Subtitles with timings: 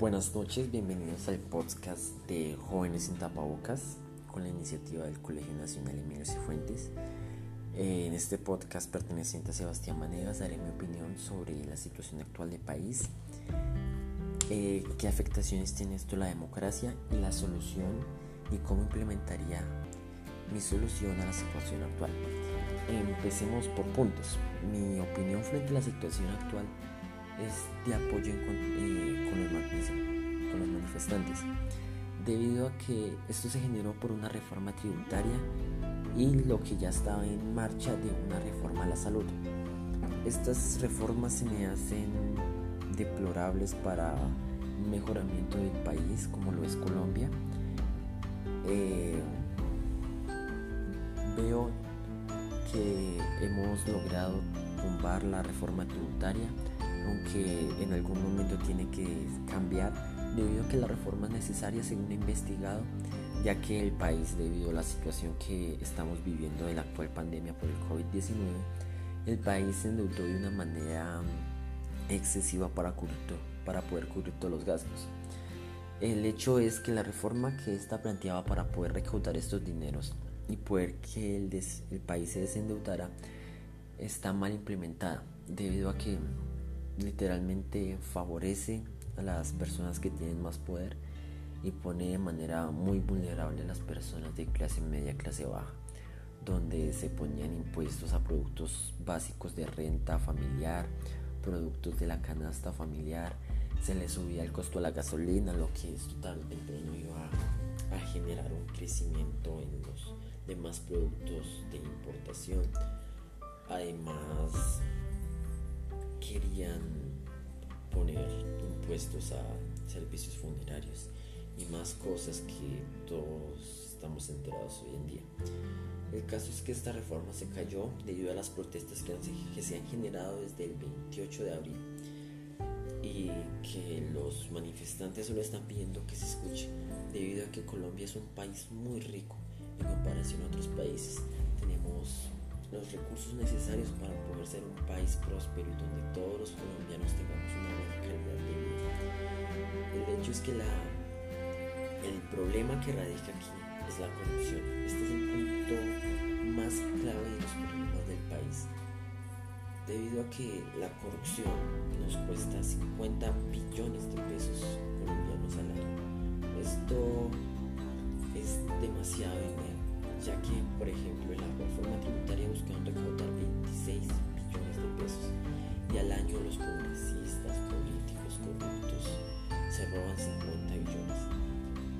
[0.00, 3.98] Buenas noches, bienvenidos al podcast de Jóvenes sin Tapabocas
[4.32, 6.90] con la iniciativa del Colegio Nacional Emilio Cifuentes.
[7.76, 12.60] En este podcast perteneciente a Sebastián Manegas daré mi opinión sobre la situación actual del
[12.60, 13.10] país,
[14.48, 17.92] eh, qué afectaciones tiene esto la democracia y la solución
[18.50, 19.62] y cómo implementaría
[20.50, 22.10] mi solución a la situación actual.
[22.88, 24.38] Empecemos por puntos.
[24.72, 26.64] Mi opinión frente a la situación actual
[27.46, 31.38] es de apoyo eh, con, los, manifestantes,
[32.24, 35.38] debido a que esto se generó por una reforma tributaria
[36.16, 39.24] y lo que ya estaba en marcha de una reforma a la salud.
[40.26, 42.08] Estas reformas se me hacen
[42.96, 44.14] deplorables para
[44.78, 47.28] un mejoramiento del país como lo es Colombia.
[48.66, 49.20] Eh,
[51.36, 51.70] veo
[52.72, 54.40] que hemos logrado
[54.80, 56.48] tumbar la reforma tributaria
[57.06, 59.92] aunque en algún momento tiene que cambiar
[60.34, 62.82] debido a que la reforma es necesaria según he investigado,
[63.44, 67.54] ya que el país debido a la situación que estamos viviendo de la actual pandemia
[67.54, 68.34] por el COVID-19,
[69.26, 71.20] el país se endeudó de una manera
[72.08, 72.94] excesiva para,
[73.64, 75.08] para poder cubrir todos los gastos.
[76.00, 80.14] El hecho es que la reforma que esta planteaba para poder recaudar estos dineros
[80.48, 81.50] y poder que el,
[81.90, 83.10] el país se desendeudara
[83.98, 86.18] está mal implementada debido a que
[87.00, 88.82] literalmente favorece
[89.16, 90.96] a las personas que tienen más poder
[91.62, 95.72] y pone de manera muy vulnerable a las personas de clase media, clase baja,
[96.44, 100.86] donde se ponían impuestos a productos básicos de renta familiar,
[101.42, 103.34] productos de la canasta familiar,
[103.82, 107.96] se le subía el costo a la gasolina, lo que es totalmente no iba a,
[107.96, 110.14] a generar un crecimiento en los
[110.46, 112.62] demás productos de importación.
[113.68, 114.80] Además,
[116.20, 116.80] querían
[117.90, 118.28] poner
[118.60, 119.42] impuestos a
[119.90, 121.08] servicios funerarios
[121.58, 125.20] y más cosas que todos estamos enterados hoy en día.
[126.12, 129.86] El caso es que esta reforma se cayó debido a las protestas que, se han
[129.86, 131.76] generado desde el 28 de abril
[133.02, 133.30] y
[133.62, 136.68] que los manifestantes solo están pidiendo que se escuche
[137.12, 139.36] debido a que Colombia es un país muy rico
[139.78, 141.19] en comparación a otros países.
[142.92, 147.70] Recursos necesarios para poder ser un país próspero y donde todos los colombianos tengamos una
[147.70, 148.90] buena calidad de vida.
[149.94, 150.66] El hecho es que la,
[152.02, 153.50] el problema que radica aquí
[153.86, 154.60] es la corrupción.
[154.86, 155.74] Este es el punto
[156.58, 158.66] más clave de los problemas del país.
[159.86, 161.54] Debido a que la corrupción
[162.02, 164.66] nos cuesta 50 billones de pesos
[164.98, 165.94] colombianos al año.
[166.58, 167.30] Esto
[168.34, 169.38] es demasiado
[170.20, 175.26] ya que, por ejemplo, en la reforma tributaria buscaban recaudar 26 billones de pesos
[175.88, 179.04] y al año los congresistas, políticos corruptos
[179.72, 181.20] se roban 50 billones.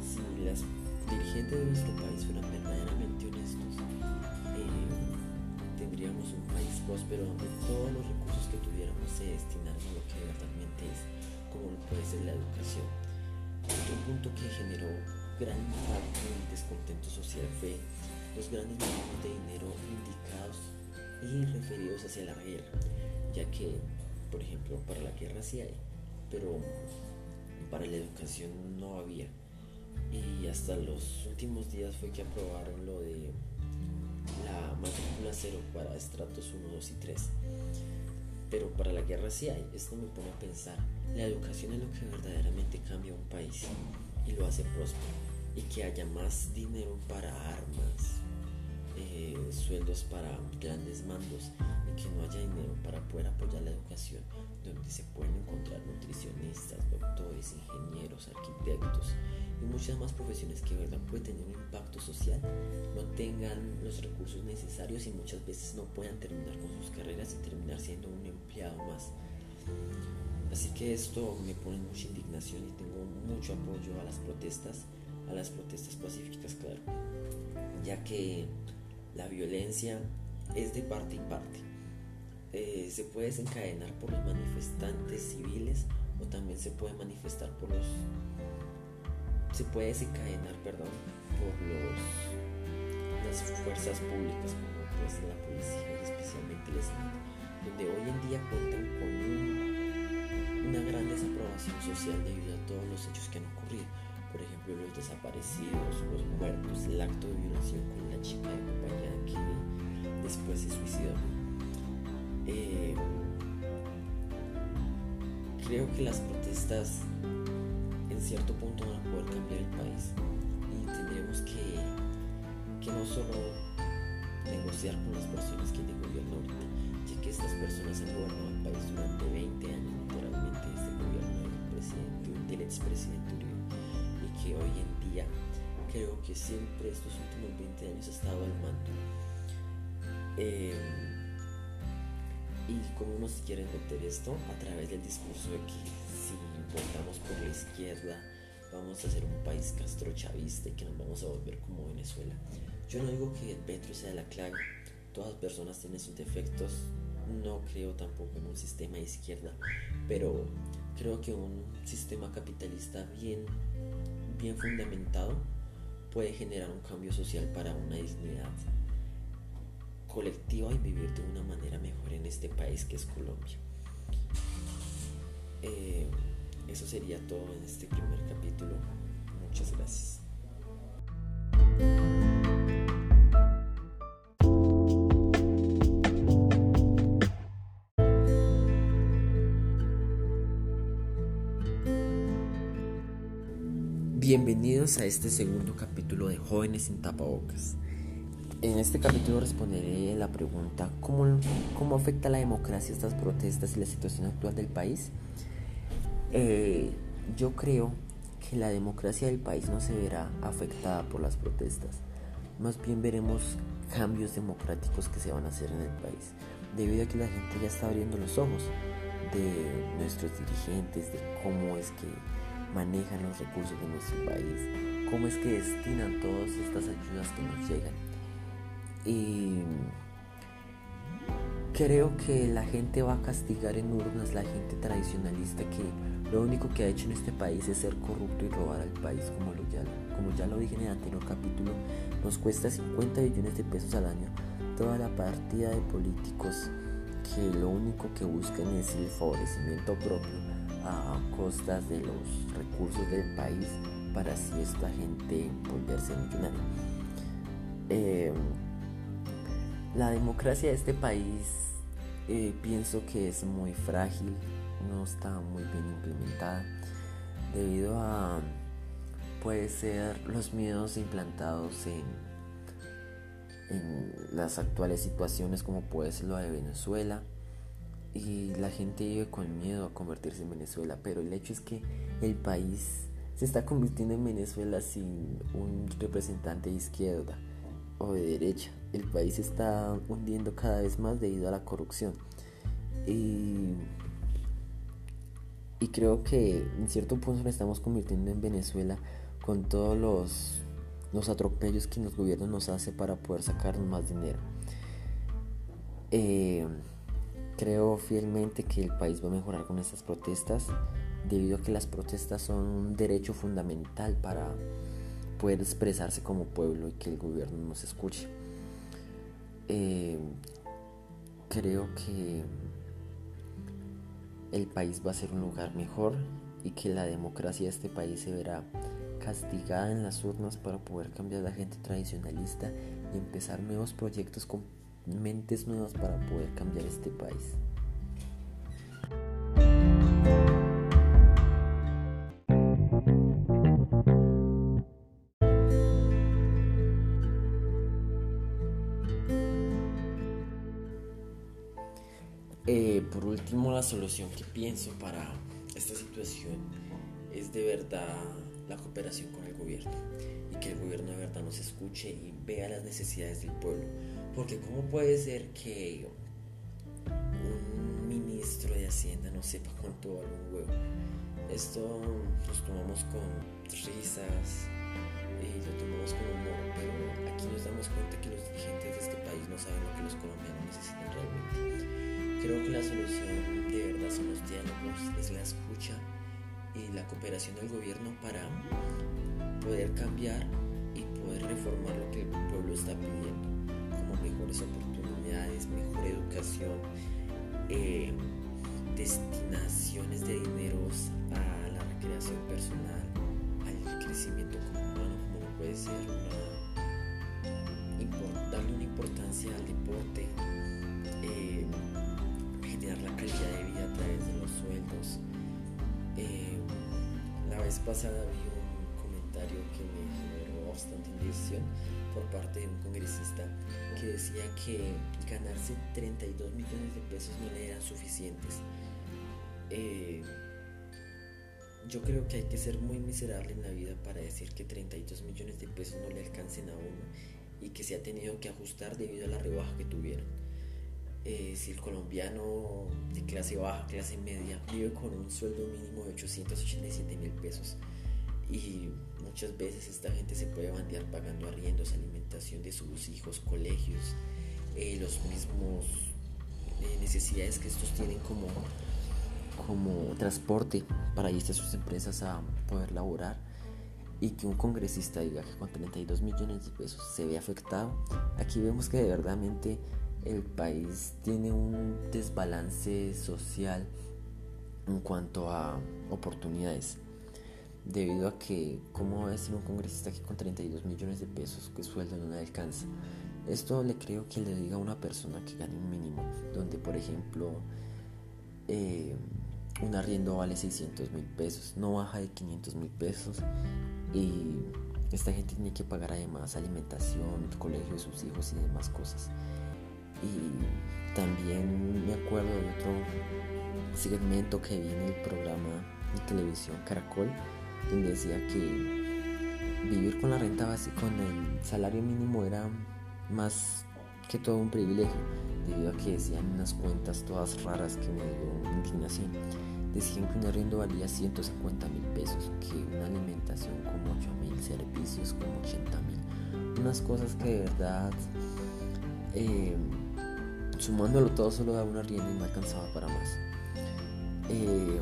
[0.00, 0.64] Si las
[1.12, 4.64] dirigentes de nuestro país fueran verdaderamente honestos, eh,
[5.76, 10.16] tendríamos un país próspero donde todos los recursos que tuviéramos se destinaran a lo que
[10.24, 11.04] verdaderamente es,
[11.52, 12.88] como lo puede ser la educación.
[13.68, 14.88] Otro punto que generó
[15.38, 17.76] gran impacto en el descontento social fue
[18.36, 20.56] los grandes montos de dinero indicados
[21.22, 22.70] y referidos hacia la guerra,
[23.34, 23.76] ya que,
[24.30, 25.74] por ejemplo, para la guerra sí hay,
[26.30, 26.58] pero
[27.70, 29.26] para la educación no había.
[30.12, 33.32] Y hasta los últimos días fue que aprobaron lo de
[34.44, 37.22] la matrícula cero para estratos 1, 2 y 3.
[38.50, 39.66] Pero para la guerra sí hay.
[39.74, 40.78] Esto me pone a pensar,
[41.14, 43.66] la educación es lo que verdaderamente cambia un país
[44.26, 45.26] y lo hace próspero
[45.56, 48.20] y que haya más dinero para armas,
[48.96, 51.50] eh, sueldos para grandes mandos
[51.90, 54.22] y que no haya dinero para poder apoyar la educación,
[54.62, 59.14] donde se pueden encontrar nutricionistas, doctores, ingenieros, arquitectos
[59.62, 62.40] y muchas más profesiones que verdad pueden tener un impacto social,
[62.94, 67.48] no tengan los recursos necesarios y muchas veces no puedan terminar con sus carreras y
[67.48, 69.10] terminar siendo un empleado más.
[70.56, 74.86] Así que esto me pone mucha indignación y tengo mucho apoyo a las protestas
[75.28, 76.80] a las protestas pacíficas, claro,
[77.84, 78.46] ya que
[79.14, 80.00] la violencia
[80.54, 81.60] es de parte y parte.
[82.54, 85.84] Eh, se puede desencadenar por los manifestantes civiles
[86.22, 87.86] o también se puede manifestar por los
[89.52, 90.88] se puede desencadenar perdón
[91.38, 92.00] por los
[93.26, 97.12] las fuerzas públicas como pues la policía y especialmente el Estado
[97.66, 99.85] donde hoy en día cuentan con
[100.66, 103.84] una gran desaprobación social debido a todos los hechos que han ocurrido
[104.32, 109.14] por ejemplo los desaparecidos, los muertos, el acto de violación con la chica de compañía
[109.24, 111.14] que después se suicidó.
[112.46, 112.94] Eh,
[115.66, 117.00] creo que las protestas
[118.10, 120.12] en cierto punto van a poder cambiar el país
[120.74, 123.54] y tendremos que, que no solo
[124.44, 126.54] negociar con las personas que de gobierno ahorita,
[127.08, 130.05] ya que estas personas han gobernado el país durante 20 años
[132.66, 133.52] expresidente Uribe
[134.22, 135.24] y que hoy en día
[135.90, 138.90] creo que siempre estos últimos 20 años ha estado al mando.
[140.36, 140.74] Eh,
[142.68, 145.72] y cómo nos quieren meter esto a través del discurso de que
[146.10, 146.34] si
[146.74, 148.20] votamos por la izquierda
[148.72, 152.34] vamos a ser un país castrochavista y que nos vamos a volver como Venezuela.
[152.88, 154.58] Yo no digo que Petro sea la clave,
[155.12, 156.72] todas las personas tienen sus defectos,
[157.42, 159.52] no creo tampoco en un sistema de izquierda,
[160.08, 160.46] pero
[160.98, 163.44] creo que un sistema capitalista bien,
[164.38, 165.34] bien fundamentado
[166.12, 168.50] puede generar un cambio social para una dignidad
[170.06, 173.56] colectiva y vivir de una manera mejor en este país que es Colombia.
[175.62, 176.06] Eh,
[176.68, 178.76] eso sería todo en este primer capítulo.
[179.46, 180.25] Muchas gracias.
[194.26, 197.76] Bienvenidos a este segundo capítulo de Jóvenes sin tapabocas.
[198.60, 201.38] En este capítulo responderé la pregunta ¿cómo,
[201.78, 205.12] cómo afecta la democracia estas protestas y la situación actual del país?
[206.32, 206.90] Eh,
[207.36, 207.92] yo creo
[208.50, 212.00] que la democracia del país no se verá afectada por las protestas.
[212.58, 213.56] Más bien veremos
[213.94, 216.32] cambios democráticos que se van a hacer en el país,
[216.76, 218.64] debido a que la gente ya está abriendo los ojos
[219.32, 222.08] de nuestros dirigentes, de cómo es que
[222.76, 227.68] manejan los recursos de nuestro país, cómo es que destinan todas estas ayudas que nos
[227.68, 227.94] llegan.
[229.06, 229.62] Y
[231.72, 236.68] creo que la gente va a castigar en urnas la gente tradicionalista que lo único
[236.68, 239.62] que ha hecho en este país es ser corrupto y robar al país, como, lo
[239.70, 239.82] ya,
[240.14, 241.72] como ya lo dije en el anterior capítulo,
[242.22, 244.28] nos cuesta 50 billones de pesos al año
[244.76, 246.70] toda la partida de políticos
[247.34, 250.55] que lo único que buscan es el favorecimiento propio
[250.86, 253.66] a costas de los recursos del país
[254.14, 256.60] para así esta gente volverse millonaria.
[257.88, 258.32] Eh,
[259.94, 261.72] la democracia de este país
[262.28, 264.34] eh, pienso que es muy frágil,
[264.88, 266.64] no está muy bien implementada
[267.54, 268.40] debido a
[269.42, 272.04] puede ser los miedos implantados en,
[273.70, 277.22] en las actuales situaciones como puede ser lo de Venezuela
[278.16, 281.82] y la gente vive con miedo a convertirse en Venezuela, pero el hecho es que
[282.22, 287.38] el país se está convirtiendo en Venezuela sin un representante de izquierda
[287.98, 288.70] o de derecha.
[288.92, 292.14] El país se está hundiendo cada vez más debido a la corrupción.
[293.06, 293.74] Y,
[295.80, 298.98] y creo que en cierto punto nos estamos convirtiendo en Venezuela
[299.44, 300.62] con todos los,
[301.12, 304.38] los atropellos que los gobiernos nos hace para poder sacarnos más dinero.
[306.10, 306.66] Eh,
[307.56, 310.66] Creo fielmente que el país va a mejorar con estas protestas
[311.28, 314.46] debido a que las protestas son un derecho fundamental para
[315.40, 318.28] poder expresarse como pueblo y que el gobierno nos escuche.
[319.68, 320.18] Eh,
[321.48, 322.44] creo que
[324.52, 326.14] el país va a ser un lugar mejor
[326.62, 328.62] y que la democracia de este país se verá
[329.18, 332.70] castigada en las urnas para poder cambiar la gente tradicionalista
[333.14, 334.62] y empezar nuevos proyectos con
[335.06, 337.54] mentes nuevas para poder cambiar este país.
[352.68, 355.24] Eh, por último, la solución que pienso para
[355.76, 356.56] esta situación
[357.32, 358.24] es de verdad
[358.68, 359.92] la cooperación con el gobierno
[360.52, 363.84] y que el gobierno de verdad nos escuche y vea las necesidades del pueblo
[364.36, 366.06] porque ¿cómo puede ser que
[367.08, 370.72] un ministro de Hacienda no sepa cuánto vale un huevo?
[371.50, 371.80] Esto
[372.46, 373.24] nos tomamos con
[373.64, 374.68] risas
[375.40, 379.16] y lo tomamos con humor, pero aquí nos damos cuenta que los dirigentes de este
[379.24, 382.42] país no saben lo que los colombianos necesitan realmente.
[382.42, 385.96] Creo que la solución de verdad son los diálogos, es la escucha
[386.74, 388.42] y la cooperación del gobierno para
[389.62, 390.46] poder cambiar
[390.94, 393.45] y poder reformar lo que el pueblo está pidiendo
[394.46, 396.78] mejores oportunidades, mejor educación,
[397.68, 398.12] eh,
[398.96, 403.02] destinaciones de dineros a la recreación personal,
[403.66, 405.94] al crecimiento como humano, como puede ser
[408.50, 410.28] darle una importancia al deporte,
[411.22, 411.66] eh,
[412.62, 415.18] generar la calidad de vida a través de los sueldos,
[416.16, 416.58] eh,
[417.50, 421.62] la vez vez pasada vi un comentario que me generó bastante indignación
[422.16, 423.46] por parte de un congresista
[424.00, 424.94] que decía que
[425.30, 428.60] ganarse 32 millones de pesos no le eran suficientes.
[429.68, 430.22] Eh,
[431.90, 435.22] yo creo que hay que ser muy miserable en la vida para decir que 32
[435.22, 437.04] millones de pesos no le alcancen a uno
[437.60, 440.24] y que se ha tenido que ajustar debido a la rebaja que tuvieron.
[441.26, 446.12] Eh, si el colombiano de clase baja, clase media, vive con un sueldo mínimo de
[446.12, 447.76] 887 mil pesos
[448.50, 448.88] y
[449.22, 454.14] muchas veces esta gente se puede bandear pagando arriendos, alimentación de sus hijos, colegios,
[454.76, 455.84] eh, los mismos
[456.80, 458.46] eh, necesidades que estos tienen como
[459.66, 460.84] como transporte
[461.14, 463.38] para irse a sus empresas a poder laborar
[464.20, 467.92] y que un congresista diga que con 32 millones de pesos se ve afectado,
[468.38, 469.78] aquí vemos que de verdadmente
[470.24, 473.86] el país tiene un desbalance social
[474.86, 475.78] en cuanto a
[476.10, 476.98] oportunidades.
[477.86, 481.70] Debido a que, ¿cómo va a ser un congresista que con 32 millones de pesos
[481.74, 482.86] que sueldo no le alcanza?
[483.48, 486.96] Esto le creo que le diga a una persona que gane un mínimo, donde por
[486.96, 487.52] ejemplo
[488.66, 489.14] eh,
[489.82, 493.38] un arriendo vale 600 mil pesos, no baja de 500 mil pesos
[494.12, 494.64] y
[495.12, 499.30] esta gente tiene que pagar además alimentación, colegio de sus hijos y demás cosas.
[500.22, 502.90] Y también me acuerdo de otro
[503.94, 505.68] segmento que vi el programa
[506.14, 507.30] de televisión Caracol,
[507.90, 512.68] donde decía que vivir con la renta básica, con el salario mínimo era
[513.30, 513.84] más
[514.28, 515.20] que todo un privilegio,
[515.68, 519.30] debido a que decían unas cuentas todas raras que me dio indignación
[519.96, 525.34] decían que un arriendo valía 150 mil pesos, que una alimentación como 8 mil, servicios
[525.40, 526.80] como 80 mil.
[526.80, 528.12] Unas cosas que de verdad,
[529.34, 529.74] eh,
[530.78, 533.36] sumándolo todo, solo daba un arriendo y no alcanzaba para más.
[534.50, 535.00] Eh,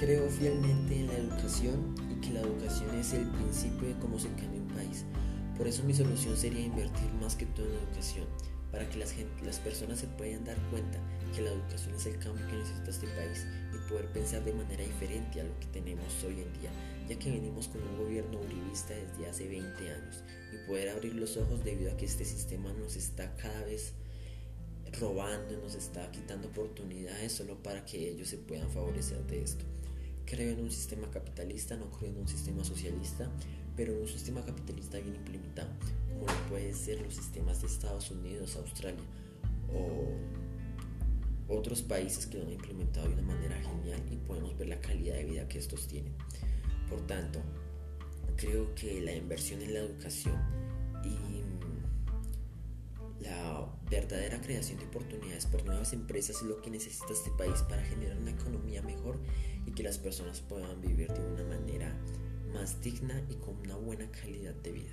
[0.00, 4.28] creo fielmente en la educación y que la educación es el principio de cómo se
[4.28, 5.04] cambia un país.
[5.58, 8.24] Por eso mi solución sería invertir más que todo en educación
[8.72, 9.14] para que las,
[9.44, 10.98] las personas se puedan dar cuenta
[11.36, 14.82] que la educación es el cambio que necesita este país y poder pensar de manera
[14.82, 16.70] diferente a lo que tenemos hoy en día,
[17.06, 21.36] ya que venimos con un gobierno uribista desde hace 20 años y poder abrir los
[21.36, 23.92] ojos debido a que este sistema nos está cada vez
[24.98, 29.66] robando, nos está quitando oportunidades solo para que ellos se puedan favorecer de esto.
[30.30, 33.28] Creo en un sistema capitalista, no creo en un sistema socialista,
[33.76, 35.70] pero en un sistema capitalista bien implementado,
[36.08, 39.02] como lo pueden ser los sistemas de Estados Unidos, Australia
[39.74, 40.14] o
[41.48, 45.16] otros países que lo han implementado de una manera genial y podemos ver la calidad
[45.16, 46.14] de vida que estos tienen.
[46.88, 47.40] Por tanto,
[48.36, 50.36] creo que la inversión en la educación
[51.04, 51.40] y
[53.24, 57.82] la verdadera creación de oportunidades por nuevas empresas es lo que necesita este país para
[57.82, 59.18] generar una economía mejor
[59.70, 61.94] y que las personas puedan vivir de una manera
[62.52, 64.92] más digna y con una buena calidad de vida.